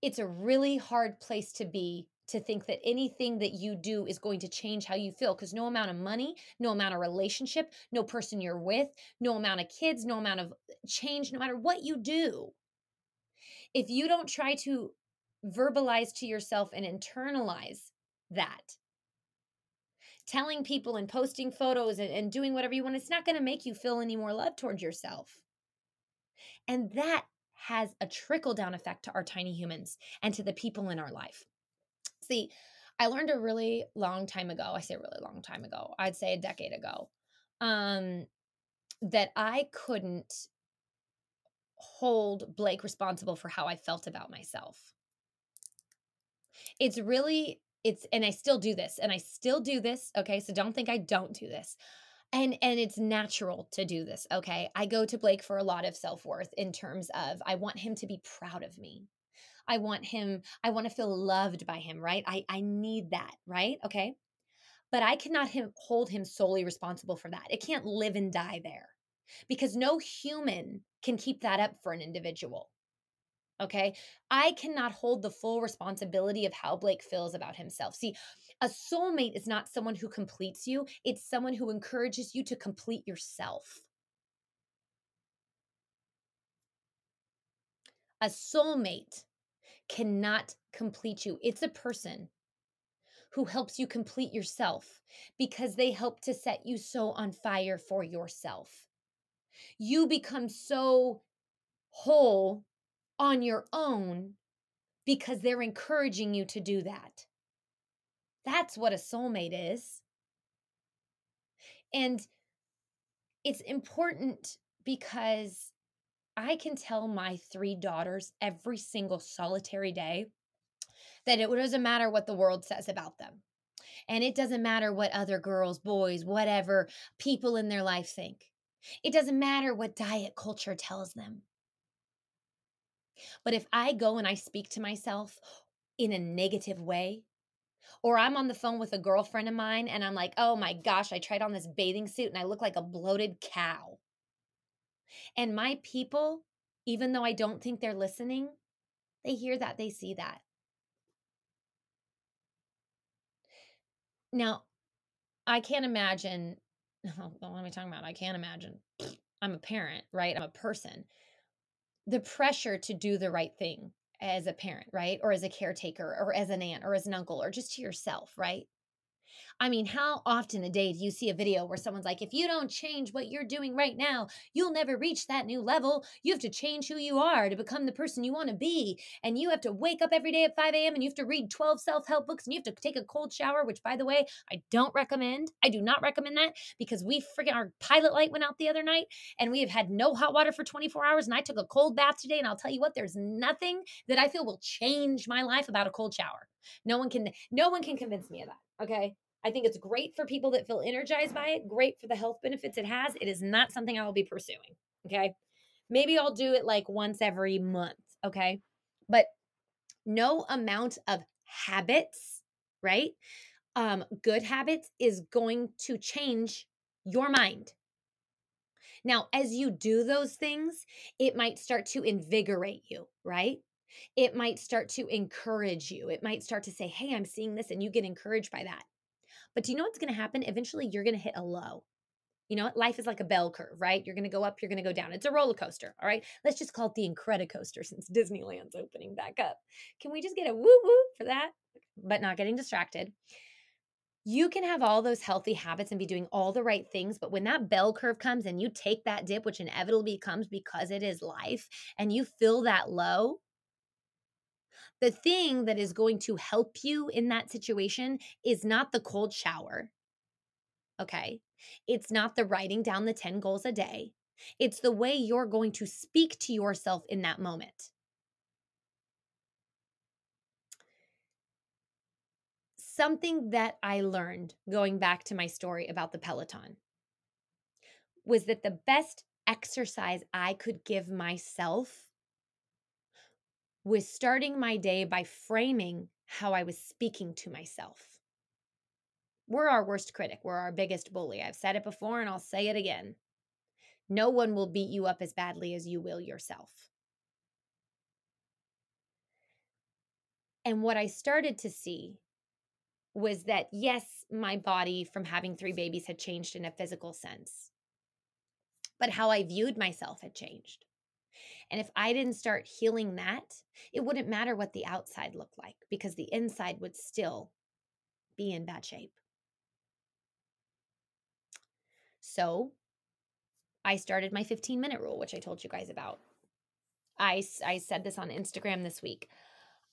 [0.04, 4.18] it's a really hard place to be to think that anything that you do is
[4.18, 7.72] going to change how you feel because no amount of money, no amount of relationship,
[7.90, 8.88] no person you're with,
[9.18, 12.50] no amount of kids, no amount of uh, change, no matter what you do,
[13.72, 14.90] if you don't try to
[15.46, 17.90] verbalize to yourself and internalize
[18.30, 18.76] that,
[20.26, 23.42] telling people and posting photos and, and doing whatever you want, it's not going to
[23.42, 25.38] make you feel any more love towards yourself.
[26.68, 27.24] And that
[27.68, 31.11] has a trickle down effect to our tiny humans and to the people in our
[31.11, 31.44] life.
[32.22, 32.50] See,
[32.98, 34.72] I learned a really long time ago.
[34.74, 35.94] I say a really long time ago.
[35.98, 37.09] I'd say a decade ago.
[37.61, 38.27] Um
[39.03, 40.48] that I couldn't
[41.77, 44.79] hold Blake responsible for how I felt about myself.
[46.79, 50.40] It's really it's and I still do this and I still do this, okay?
[50.40, 51.77] So don't think I don't do this.
[52.35, 54.68] And and it's natural to do this, okay?
[54.75, 57.94] I go to Blake for a lot of self-worth in terms of I want him
[57.94, 59.07] to be proud of me.
[59.68, 62.25] I want him, I want to feel loved by him, right?
[62.27, 63.79] I, I need that, right?
[63.87, 64.14] Okay.
[64.90, 67.47] But I cannot him, hold him solely responsible for that.
[67.51, 68.88] It can't live and die there
[69.49, 72.68] because no human can keep that up for an individual.
[73.60, 73.94] Okay.
[74.30, 77.94] I cannot hold the full responsibility of how Blake feels about himself.
[77.94, 78.14] See,
[78.60, 83.06] a soulmate is not someone who completes you, it's someone who encourages you to complete
[83.06, 83.82] yourself.
[88.20, 89.24] A soulmate
[89.88, 91.38] cannot complete you.
[91.42, 92.30] It's a person
[93.30, 95.00] who helps you complete yourself
[95.38, 98.88] because they help to set you so on fire for yourself.
[99.78, 101.22] You become so
[101.90, 102.64] whole
[103.18, 104.35] on your own
[105.07, 107.27] because they're encouraging you to do that.
[108.44, 110.00] That's what a soulmate is.
[111.92, 112.20] And
[113.44, 115.70] it's important because
[116.37, 120.27] I can tell my three daughters every single solitary day
[121.27, 123.42] that it doesn't matter what the world says about them.
[124.09, 128.50] And it doesn't matter what other girls, boys, whatever people in their life think.
[129.03, 131.42] It doesn't matter what diet culture tells them.
[133.44, 135.38] But if I go and I speak to myself
[135.98, 137.22] in a negative way,
[138.03, 140.72] or I'm on the phone with a girlfriend of mine and I'm like, oh my
[140.72, 143.98] gosh, I tried on this bathing suit and I look like a bloated cow.
[145.37, 146.42] And my people,
[146.87, 148.48] even though I don't think they're listening,
[149.24, 150.40] they hear that, they see that.
[154.33, 154.64] Now,
[155.46, 156.57] I can't imagine.
[157.20, 158.05] Oh, what am I talking about?
[158.05, 158.79] I can't imagine.
[159.42, 160.35] I'm a parent, right?
[160.35, 161.05] I'm a person.
[162.06, 165.20] The pressure to do the right thing as a parent, right?
[165.22, 167.82] Or as a caretaker, or as an aunt, or as an uncle, or just to
[167.82, 168.66] yourself, right?
[169.60, 172.32] I mean, how often a day do you see a video where someone's like, if
[172.32, 176.04] you don't change what you're doing right now, you'll never reach that new level.
[176.22, 179.00] You have to change who you are to become the person you want to be.
[179.22, 180.94] And you have to wake up every day at 5 a.m.
[180.94, 183.04] and you have to read 12 self help books and you have to take a
[183.04, 185.52] cold shower, which, by the way, I don't recommend.
[185.64, 188.82] I do not recommend that because we freaking, our pilot light went out the other
[188.82, 189.06] night
[189.38, 191.26] and we have had no hot water for 24 hours.
[191.26, 192.38] And I took a cold bath today.
[192.38, 195.86] And I'll tell you what, there's nothing that I feel will change my life about
[195.86, 196.48] a cold shower.
[196.84, 198.84] No one can, no one can convince me of that.
[198.84, 199.14] Okay.
[199.44, 202.38] I think it's great for people that feel energized by it, great for the health
[202.42, 203.14] benefits it has.
[203.20, 204.59] It is not something I will be pursuing.
[205.07, 205.35] Okay.
[205.90, 207.98] Maybe I'll do it like once every month.
[208.24, 208.61] Okay.
[209.09, 209.26] But
[210.07, 212.42] no amount of habits,
[212.83, 213.11] right?
[213.76, 216.66] Um, good habits is going to change
[217.04, 217.72] your mind.
[219.04, 220.87] Now, as you do those things,
[221.18, 223.59] it might start to invigorate you, right?
[224.16, 226.09] It might start to encourage you.
[226.09, 228.83] It might start to say, Hey, I'm seeing this, and you get encouraged by that.
[229.54, 230.42] But do you know what's going to happen?
[230.42, 231.84] Eventually, you're going to hit a low.
[232.48, 232.70] You know?
[232.74, 234.02] Life is like a bell curve, right?
[234.04, 235.12] You're going to go up, you're going to go down.
[235.12, 236.24] It's a roller coaster, all right?
[236.44, 239.58] Let's just call it the Incredicoaster since Disneyland's opening back up.
[240.00, 241.50] Can we just get a woo woo for that?
[242.02, 243.12] But not getting distracted.
[244.26, 247.30] You can have all those healthy habits and be doing all the right things, but
[247.30, 251.02] when that bell curve comes and you take that dip, which inevitably comes because it
[251.02, 253.36] is life, and you feel that low,
[255.04, 259.34] the thing that is going to help you in that situation is not the cold
[259.34, 259.90] shower.
[260.98, 261.40] Okay.
[261.86, 264.12] It's not the writing down the 10 goals a day.
[264.58, 267.90] It's the way you're going to speak to yourself in that moment.
[272.78, 276.76] something that I learned going back to my story about the Peloton
[278.24, 282.06] was that the best exercise I could give myself
[283.85, 288.03] was starting my day by framing how I was speaking to myself.
[289.47, 291.42] We're our worst critic, we're our biggest bully.
[291.42, 293.14] I've said it before and I'll say it again.
[294.09, 296.70] No one will beat you up as badly as you will yourself.
[300.64, 302.14] And what I started to see
[303.12, 307.70] was that, yes, my body from having three babies had changed in a physical sense,
[308.99, 310.87] but how I viewed myself had changed.
[311.70, 313.55] And if I didn't start healing that,
[313.92, 317.51] it wouldn't matter what the outside looked like because the inside would still
[318.37, 319.12] be in bad shape.
[322.20, 322.73] So
[323.85, 326.20] I started my 15 minute rule, which I told you guys about.
[327.18, 329.29] I, I said this on Instagram this week.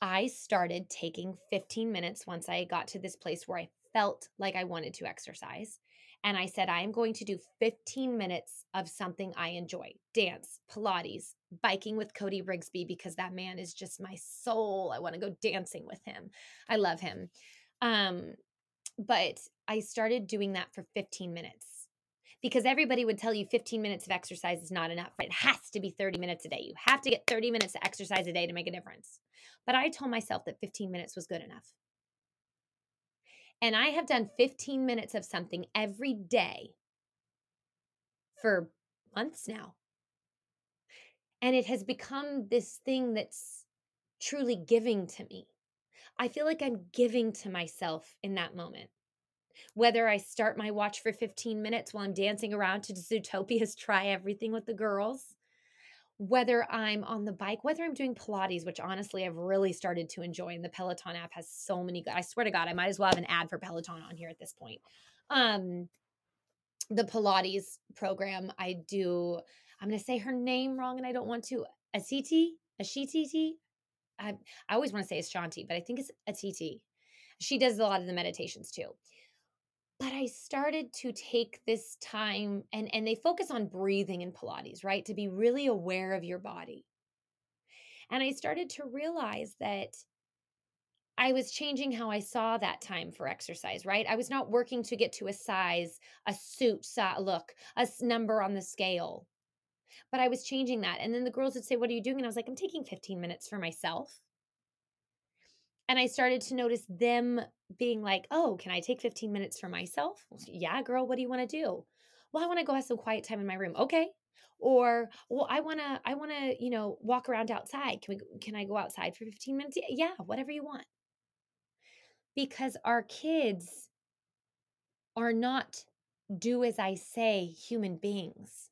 [0.01, 4.55] I started taking 15 minutes once I got to this place where I felt like
[4.55, 5.79] I wanted to exercise.
[6.23, 10.59] And I said, I am going to do 15 minutes of something I enjoy dance,
[10.71, 14.93] Pilates, biking with Cody Rigsby, because that man is just my soul.
[14.95, 16.29] I want to go dancing with him.
[16.69, 17.29] I love him.
[17.81, 18.35] Um,
[18.99, 21.87] but I started doing that for 15 minutes
[22.41, 25.11] because everybody would tell you 15 minutes of exercise is not enough.
[25.19, 26.61] It has to be 30 minutes a day.
[26.61, 29.19] You have to get 30 minutes of exercise a day to make a difference.
[29.65, 31.71] But I told myself that 15 minutes was good enough.
[33.61, 36.71] And I have done 15 minutes of something every day
[38.41, 38.69] for
[39.15, 39.75] months now.
[41.41, 43.65] And it has become this thing that's
[44.19, 45.47] truly giving to me.
[46.17, 48.89] I feel like I'm giving to myself in that moment.
[49.73, 54.07] Whether I start my watch for 15 minutes while I'm dancing around to Zootopia's Try
[54.07, 55.35] Everything with the girls,
[56.27, 60.21] whether I'm on the bike, whether I'm doing Pilates, which honestly I've really started to
[60.21, 62.05] enjoy, and the Peloton app has so many.
[62.13, 64.29] I swear to God, I might as well have an ad for Peloton on here
[64.29, 64.79] at this point.
[65.31, 65.89] Um,
[66.91, 69.39] the Pilates program, I do.
[69.81, 71.65] I'm going to say her name wrong, and I don't want to.
[71.95, 73.53] Asiti, Ashiti.
[74.19, 74.35] I
[74.69, 76.81] I always want to say it's Shanti, but I think it's Atiti.
[77.39, 78.91] She does a lot of the meditations too
[80.01, 84.83] but i started to take this time and and they focus on breathing in pilates
[84.83, 86.83] right to be really aware of your body
[88.09, 89.95] and i started to realize that
[91.17, 94.07] I was changing how I saw that time for exercise, right?
[94.09, 96.83] I was not working to get to a size, a suit
[97.19, 99.27] look, a number on the scale,
[100.11, 100.97] but I was changing that.
[100.99, 102.15] And then the girls would say, What are you doing?
[102.15, 104.19] And I was like, I'm taking 15 minutes for myself.
[105.87, 107.41] And I started to notice them
[107.77, 110.25] being like, oh, can I take 15 minutes for myself?
[110.47, 111.83] Yeah, girl, what do you want to do?
[112.31, 113.73] Well, I want to go have some quiet time in my room.
[113.77, 114.07] Okay.
[114.59, 118.01] Or, well, I want to, I want to, you know, walk around outside.
[118.01, 119.77] Can we, can I go outside for 15 minutes?
[119.89, 120.85] Yeah, whatever you want.
[122.35, 123.89] Because our kids
[125.15, 125.83] are not
[126.37, 128.69] do as I say human beings.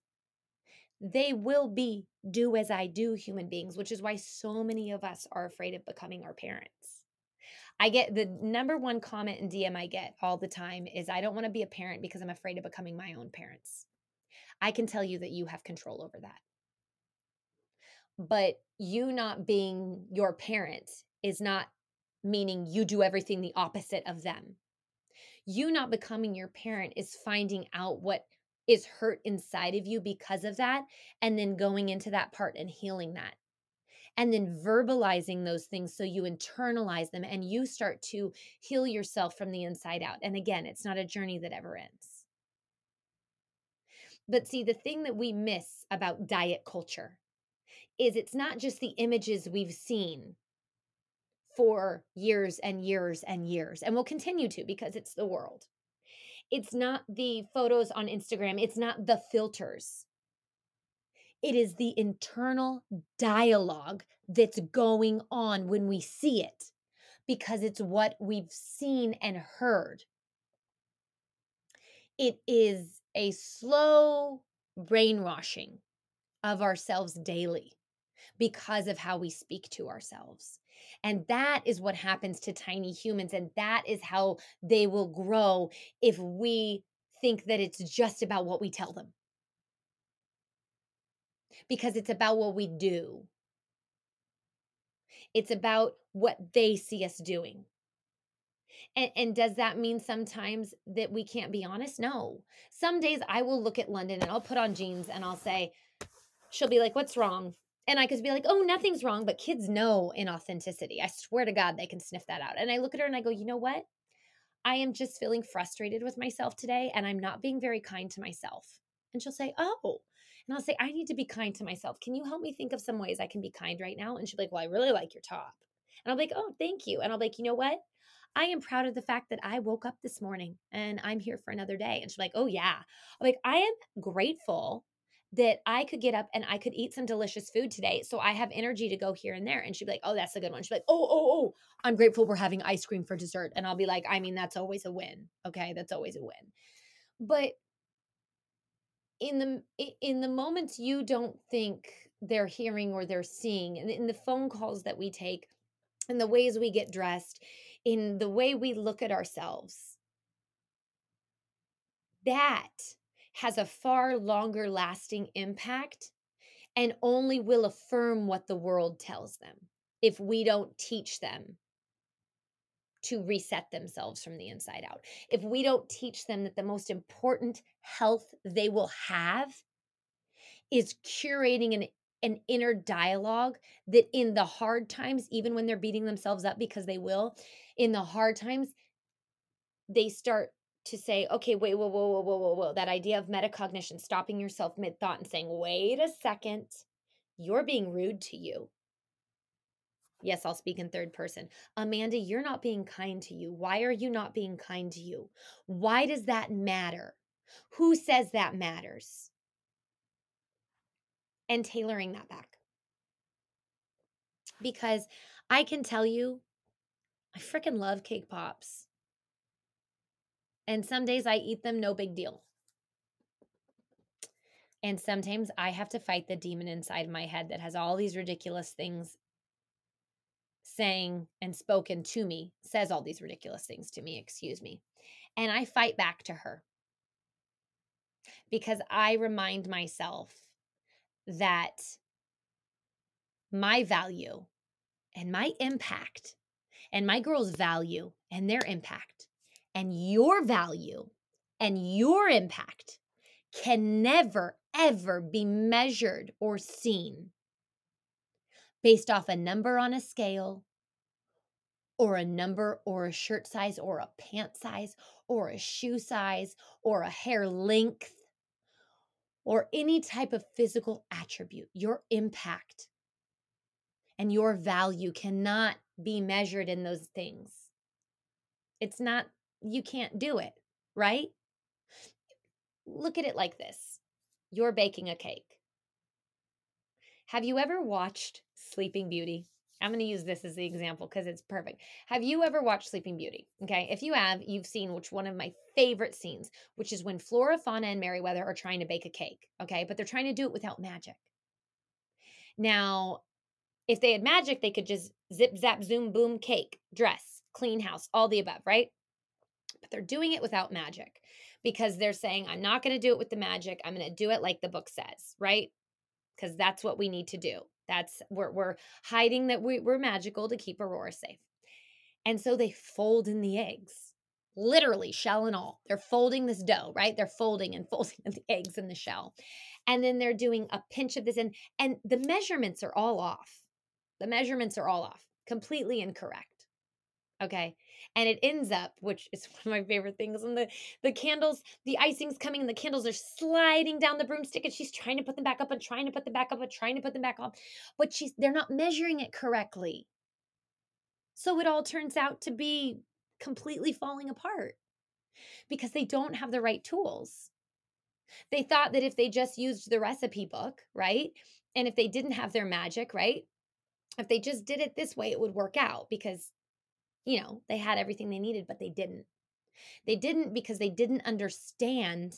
[1.01, 5.03] They will be do as I do human beings, which is why so many of
[5.03, 6.69] us are afraid of becoming our parents.
[7.79, 11.21] I get the number one comment and DM I get all the time is I
[11.21, 13.85] don't want to be a parent because I'm afraid of becoming my own parents.
[14.61, 16.39] I can tell you that you have control over that.
[18.17, 20.91] But you not being your parent
[21.23, 21.67] is not
[22.21, 24.55] meaning you do everything the opposite of them.
[25.45, 28.25] You not becoming your parent is finding out what
[28.67, 30.83] is hurt inside of you because of that
[31.21, 33.33] and then going into that part and healing that
[34.19, 39.37] and then verbalizing those things so you internalize them and you start to heal yourself
[39.37, 40.17] from the inside out.
[40.21, 42.25] And again, it's not a journey that ever ends.
[44.27, 47.15] But see, the thing that we miss about diet culture
[47.97, 50.35] is it's not just the images we've seen
[51.55, 55.63] for years and years and years, and we'll continue to because it's the world.
[56.51, 60.05] It's not the photos on Instagram, it's not the filters.
[61.41, 62.83] It is the internal
[63.17, 66.65] dialogue that's going on when we see it
[67.27, 70.03] because it's what we've seen and heard.
[72.17, 74.41] It is a slow
[74.77, 75.77] brainwashing
[76.43, 77.71] of ourselves daily
[78.37, 80.59] because of how we speak to ourselves.
[81.03, 83.33] And that is what happens to tiny humans.
[83.33, 85.69] And that is how they will grow
[86.01, 86.83] if we
[87.21, 89.07] think that it's just about what we tell them
[91.67, 93.23] because it's about what we do.
[95.33, 97.65] It's about what they see us doing.
[98.95, 101.99] And, and, does that mean sometimes that we can't be honest?
[101.99, 102.41] No.
[102.71, 105.73] Some days I will look at London and I'll put on jeans and I'll say,
[106.49, 107.53] she'll be like, what's wrong?
[107.87, 109.25] And I could be like, oh, nothing's wrong.
[109.25, 111.03] But kids know inauthenticity.
[111.03, 112.55] I swear to God, they can sniff that out.
[112.57, 113.85] And I look at her and I go, you know what?
[114.65, 118.21] I am just feeling frustrated with myself today and I'm not being very kind to
[118.21, 118.79] myself.
[119.13, 119.99] And she'll say, Oh,
[120.49, 121.99] and I'll say, I need to be kind to myself.
[121.99, 124.17] Can you help me think of some ways I can be kind right now?
[124.17, 125.53] And she'll be like, Well, I really like your top.
[126.03, 127.01] And I'll be like, Oh, thank you.
[127.01, 127.77] And I'll be like, You know what?
[128.35, 131.37] I am proud of the fact that I woke up this morning and I'm here
[131.37, 131.99] for another day.
[132.01, 132.77] And she's like, Oh, yeah.
[132.77, 134.85] I'm like, I am grateful
[135.33, 138.01] that I could get up and I could eat some delicious food today.
[138.01, 139.59] So I have energy to go here and there.
[139.59, 140.63] And she'd be like, Oh, that's a good one.
[140.63, 143.53] She'd be like, Oh, oh, oh, I'm grateful we're having ice cream for dessert.
[143.55, 145.27] And I'll be like, I mean, that's always a win.
[145.45, 145.73] Okay.
[145.75, 146.31] That's always a win.
[147.19, 147.51] But
[149.19, 151.89] in the in the moments you don't think
[152.21, 155.47] they're hearing or they're seeing and in the phone calls that we take
[156.07, 157.43] and the ways we get dressed
[157.85, 159.97] in the way we look at ourselves
[162.25, 162.67] that
[163.33, 166.11] has a far longer lasting impact
[166.75, 169.55] and only will affirm what the world tells them
[170.01, 171.57] if we don't teach them
[173.03, 175.03] to reset themselves from the inside out.
[175.29, 179.53] If we don't teach them that the most important health they will have
[180.71, 181.87] is curating an
[182.21, 186.85] an inner dialogue that in the hard times even when they're beating themselves up because
[186.85, 187.33] they will
[187.77, 188.69] in the hard times
[189.87, 190.49] they start
[190.85, 194.37] to say okay wait whoa whoa whoa whoa whoa whoa that idea of metacognition stopping
[194.37, 196.65] yourself mid thought and saying wait a second
[197.37, 198.69] you're being rude to you
[200.21, 201.47] Yes, I'll speak in third person.
[201.77, 203.53] Amanda, you're not being kind to you.
[203.53, 205.29] Why are you not being kind to you?
[205.65, 207.15] Why does that matter?
[207.77, 209.31] Who says that matters?
[211.47, 212.57] And tailoring that back.
[214.61, 215.07] Because
[215.49, 216.41] I can tell you,
[217.35, 218.87] I freaking love cake pops.
[220.67, 222.43] And some days I eat them, no big deal.
[224.83, 228.15] And sometimes I have to fight the demon inside my head that has all these
[228.15, 229.17] ridiculous things
[230.75, 234.81] saying and spoken to me, says all these ridiculous things to me, excuse me.
[235.37, 236.63] And I fight back to her
[238.51, 240.33] because I remind myself
[241.27, 241.81] that
[243.51, 244.45] my value
[245.15, 246.35] and my impact
[246.91, 249.27] and my girls' value and their impact
[249.75, 251.09] and your value
[251.59, 252.99] and your impact
[253.63, 257.31] can never, ever be measured or seen
[258.83, 260.63] based off a number on a scale
[261.97, 264.95] or a number or a shirt size or a pant size
[265.27, 268.13] or a shoe size or a hair length
[269.43, 271.67] or any type of physical attribute.
[271.73, 272.87] Your impact
[274.17, 277.51] and your value cannot be measured in those things.
[278.79, 279.25] It's not,
[279.61, 280.53] you can't do it,
[280.95, 281.27] right?
[282.85, 283.99] Look at it like this
[284.51, 285.45] you're baking a cake.
[287.27, 288.41] Have you ever watched
[288.71, 289.45] Sleeping Beauty?
[289.81, 291.81] I'm going to use this as the example because it's perfect.
[292.07, 293.47] Have you ever watched Sleeping Beauty?
[293.63, 293.87] Okay.
[293.89, 297.57] If you have, you've seen which one of my favorite scenes, which is when Flora,
[297.57, 299.47] Fauna, and Merryweather are trying to bake a cake.
[299.61, 299.85] Okay.
[299.87, 301.15] But they're trying to do it without magic.
[302.57, 303.21] Now,
[303.87, 308.09] if they had magic, they could just zip, zap, zoom, boom, cake, dress, clean house,
[308.13, 308.87] all the above, right?
[309.81, 311.21] But they're doing it without magic
[311.63, 313.79] because they're saying, I'm not going to do it with the magic.
[313.83, 315.71] I'm going to do it like the book says, right?
[316.35, 317.61] Because that's what we need to do.
[317.89, 321.39] That's we're we're hiding that we, we're magical to keep Aurora safe.
[322.25, 324.13] And so they fold in the eggs,
[324.55, 325.81] literally shell and all.
[325.87, 327.17] They're folding this dough, right?
[327.17, 329.33] They're folding and folding the eggs in the shell.
[329.87, 333.63] And then they're doing a pinch of this and and the measurements are all off.
[334.19, 336.58] The measurements are all off, completely incorrect.
[337.41, 337.75] Okay.
[338.15, 340.67] And it ends up, which is one of my favorite things, and the
[341.03, 344.91] the candles, the icing's coming, and the candles are sliding down the broomstick, and she's
[344.91, 346.95] trying to put them back up and trying to put them back up and trying
[346.95, 347.55] to put them back up.
[347.97, 350.05] But she's they're not measuring it correctly.
[351.33, 352.99] So it all turns out to be
[353.39, 354.73] completely falling apart
[355.69, 357.49] because they don't have the right tools.
[358.51, 361.31] They thought that if they just used the recipe book, right?
[361.75, 363.43] And if they didn't have their magic, right?
[364.17, 366.51] If they just did it this way, it would work out because
[367.25, 369.25] you know, they had everything they needed, but they didn't.
[370.05, 372.33] They didn't because they didn't understand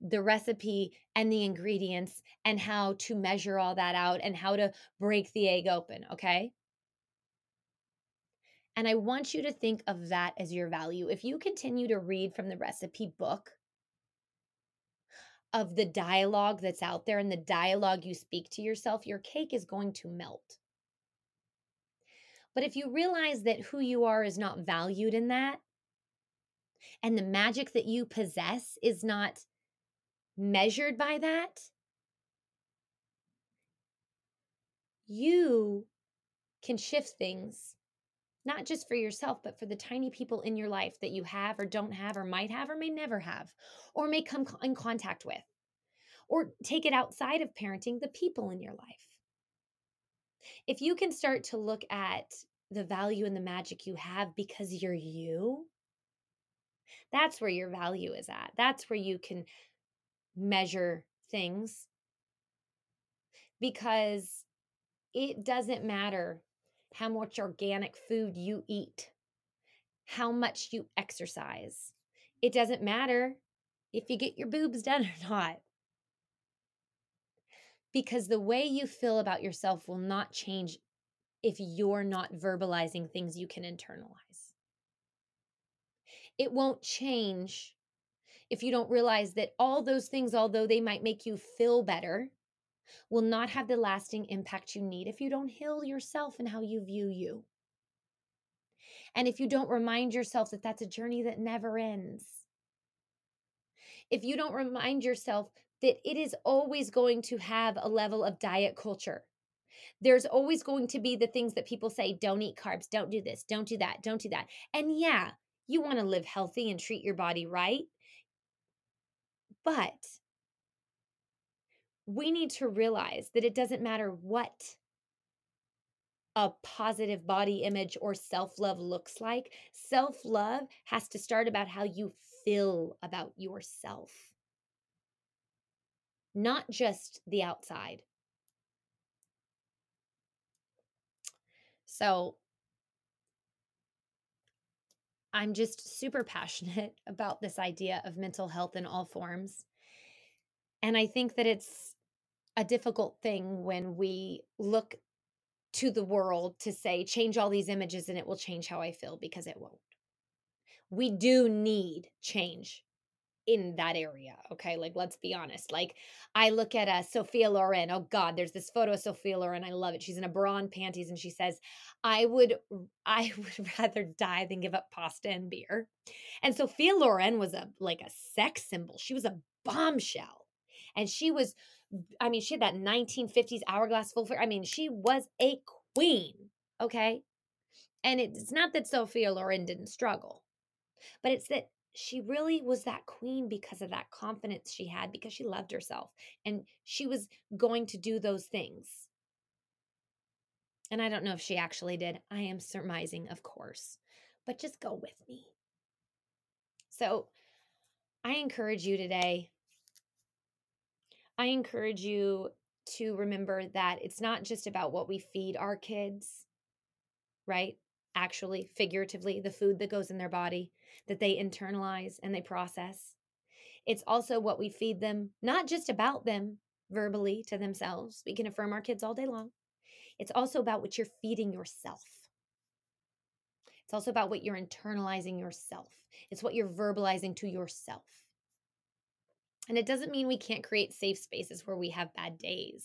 [0.00, 4.72] the recipe and the ingredients and how to measure all that out and how to
[5.00, 6.52] break the egg open, okay?
[8.76, 11.08] And I want you to think of that as your value.
[11.08, 13.50] If you continue to read from the recipe book
[15.54, 19.54] of the dialogue that's out there and the dialogue you speak to yourself, your cake
[19.54, 20.58] is going to melt.
[22.56, 25.58] But if you realize that who you are is not valued in that,
[27.02, 29.38] and the magic that you possess is not
[30.38, 31.60] measured by that,
[35.06, 35.86] you
[36.64, 37.74] can shift things
[38.46, 41.58] not just for yourself, but for the tiny people in your life that you have
[41.58, 43.52] or don't have or might have or may never have
[43.94, 45.36] or may come in contact with.
[46.26, 49.05] Or take it outside of parenting, the people in your life.
[50.66, 52.32] If you can start to look at
[52.70, 55.66] the value and the magic you have because you're you,
[57.12, 58.52] that's where your value is at.
[58.56, 59.44] That's where you can
[60.36, 61.86] measure things
[63.60, 64.44] because
[65.14, 66.42] it doesn't matter
[66.94, 69.10] how much organic food you eat,
[70.04, 71.92] how much you exercise.
[72.42, 73.34] It doesn't matter
[73.92, 75.56] if you get your boobs done or not.
[77.96, 80.76] Because the way you feel about yourself will not change
[81.42, 84.52] if you're not verbalizing things you can internalize.
[86.36, 87.74] It won't change
[88.50, 92.28] if you don't realize that all those things, although they might make you feel better,
[93.08, 96.60] will not have the lasting impact you need if you don't heal yourself and how
[96.60, 97.44] you view you.
[99.14, 102.26] And if you don't remind yourself that that's a journey that never ends.
[104.10, 105.48] If you don't remind yourself
[105.82, 109.22] that it is always going to have a level of diet culture.
[110.00, 113.22] There's always going to be the things that people say don't eat carbs, don't do
[113.22, 114.46] this, don't do that, don't do that.
[114.74, 115.30] And yeah,
[115.66, 117.84] you want to live healthy and treat your body right.
[119.64, 120.06] But
[122.06, 124.76] we need to realize that it doesn't matter what
[126.36, 129.52] a positive body image or self love looks like.
[129.72, 132.12] Self love has to start about how you
[132.44, 134.12] feel about yourself,
[136.36, 138.02] not just the outside.
[141.86, 142.36] So,
[145.32, 149.64] I'm just super passionate about this idea of mental health in all forms.
[150.82, 151.94] And I think that it's
[152.56, 154.94] a difficult thing when we look
[155.74, 158.92] to the world to say, change all these images and it will change how I
[158.92, 159.78] feel because it won't.
[160.88, 162.85] We do need change
[163.46, 164.36] in that area.
[164.52, 164.76] Okay.
[164.76, 165.72] Like, let's be honest.
[165.72, 165.94] Like,
[166.34, 167.90] I look at uh, Sophia Loren.
[167.90, 169.64] Oh, God, there's this photo of Sophia Loren.
[169.64, 170.02] I love it.
[170.02, 171.58] She's in a bra and panties, and she says,
[172.02, 172.56] I would,
[173.06, 175.88] I would rather die than give up pasta and beer.
[176.42, 178.96] And Sophia Loren was a, like a sex symbol.
[178.98, 180.46] She was a bombshell.
[180.96, 181.54] And she was
[182.20, 184.28] I mean, she had that 1950s hourglass full.
[184.38, 185.60] I mean, she was a
[185.94, 186.34] queen,
[186.80, 187.22] okay?
[188.02, 190.42] And it's not that Sophia Loren didn't struggle,
[191.22, 195.32] but it's that she really was that queen because of that confidence she had, because
[195.32, 196.10] she loved herself
[196.44, 198.86] and she was going to do those things.
[200.90, 202.20] And I don't know if she actually did.
[202.30, 203.98] I am surmising, of course,
[204.46, 205.46] but just go with me.
[206.90, 207.26] So
[208.24, 209.50] I encourage you today
[211.38, 212.50] I encourage you
[212.96, 216.46] to remember that it's not just about what we feed our kids,
[217.46, 217.76] right?
[218.14, 220.70] Actually, figuratively, the food that goes in their body
[221.08, 223.14] that they internalize and they process.
[223.86, 226.58] It's also what we feed them, not just about them
[226.90, 228.22] verbally to themselves.
[228.26, 229.50] We can affirm our kids all day long.
[230.18, 232.02] It's also about what you're feeding yourself.
[233.84, 235.88] It's also about what you're internalizing yourself.
[236.30, 238.04] It's what you're verbalizing to yourself.
[239.68, 242.84] And it doesn't mean we can't create safe spaces where we have bad days.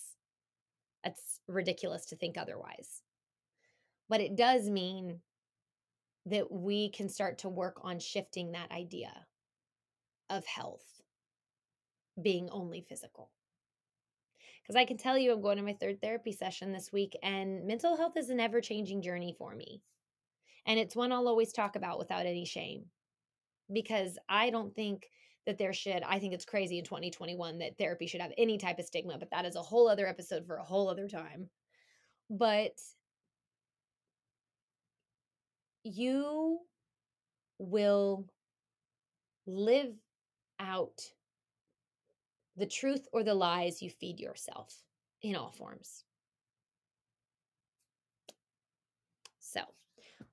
[1.04, 3.02] That's ridiculous to think otherwise.
[4.10, 5.22] But it does mean
[6.26, 9.12] that we can start to work on shifting that idea
[10.30, 11.02] of health
[12.22, 13.32] being only physical.
[14.62, 17.66] Because I can tell you, I'm going to my third therapy session this week, and
[17.66, 19.82] mental health is an ever changing journey for me.
[20.68, 22.86] And it's one I'll always talk about without any shame
[23.72, 25.10] because I don't think
[25.46, 28.80] that there should i think it's crazy in 2021 that therapy should have any type
[28.80, 31.50] of stigma but that is a whole other episode for a whole other time
[32.30, 32.74] but
[35.84, 36.60] you
[37.58, 38.26] will
[39.46, 39.94] live
[40.60, 41.02] out
[42.58, 44.76] the truth or the lies you feed yourself
[45.22, 46.04] in all forms
[49.40, 49.62] so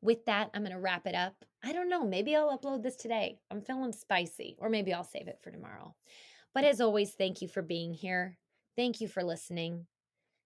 [0.00, 1.34] with that, I'm going to wrap it up.
[1.64, 2.06] I don't know.
[2.06, 3.38] Maybe I'll upload this today.
[3.50, 5.94] I'm feeling spicy, or maybe I'll save it for tomorrow.
[6.54, 8.38] But as always, thank you for being here.
[8.76, 9.86] Thank you for listening.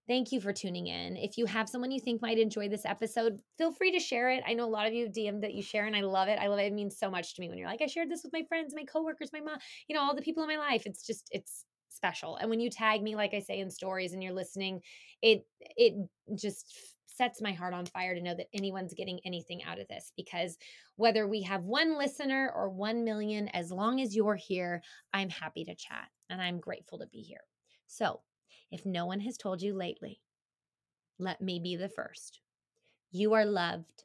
[0.05, 1.15] Thank you for tuning in.
[1.15, 4.43] If you have someone you think might enjoy this episode, feel free to share it.
[4.45, 6.39] I know a lot of you have DM'd that you share, and I love it.
[6.39, 6.63] I love it.
[6.63, 8.73] It means so much to me when you're like, I shared this with my friends,
[8.75, 10.83] my coworkers, my mom, you know, all the people in my life.
[10.85, 12.35] It's just, it's special.
[12.35, 14.81] And when you tag me, like I say in stories, and you're listening,
[15.21, 15.93] it it
[16.35, 16.75] just
[17.05, 20.57] sets my heart on fire to know that anyone's getting anything out of this because
[20.95, 24.81] whether we have one listener or 1 million, as long as you're here,
[25.13, 27.43] I'm happy to chat and I'm grateful to be here.
[27.87, 28.21] So,
[28.73, 30.19] if no one has told you lately,
[31.19, 32.39] let me be the first.
[33.11, 34.01] You are loved,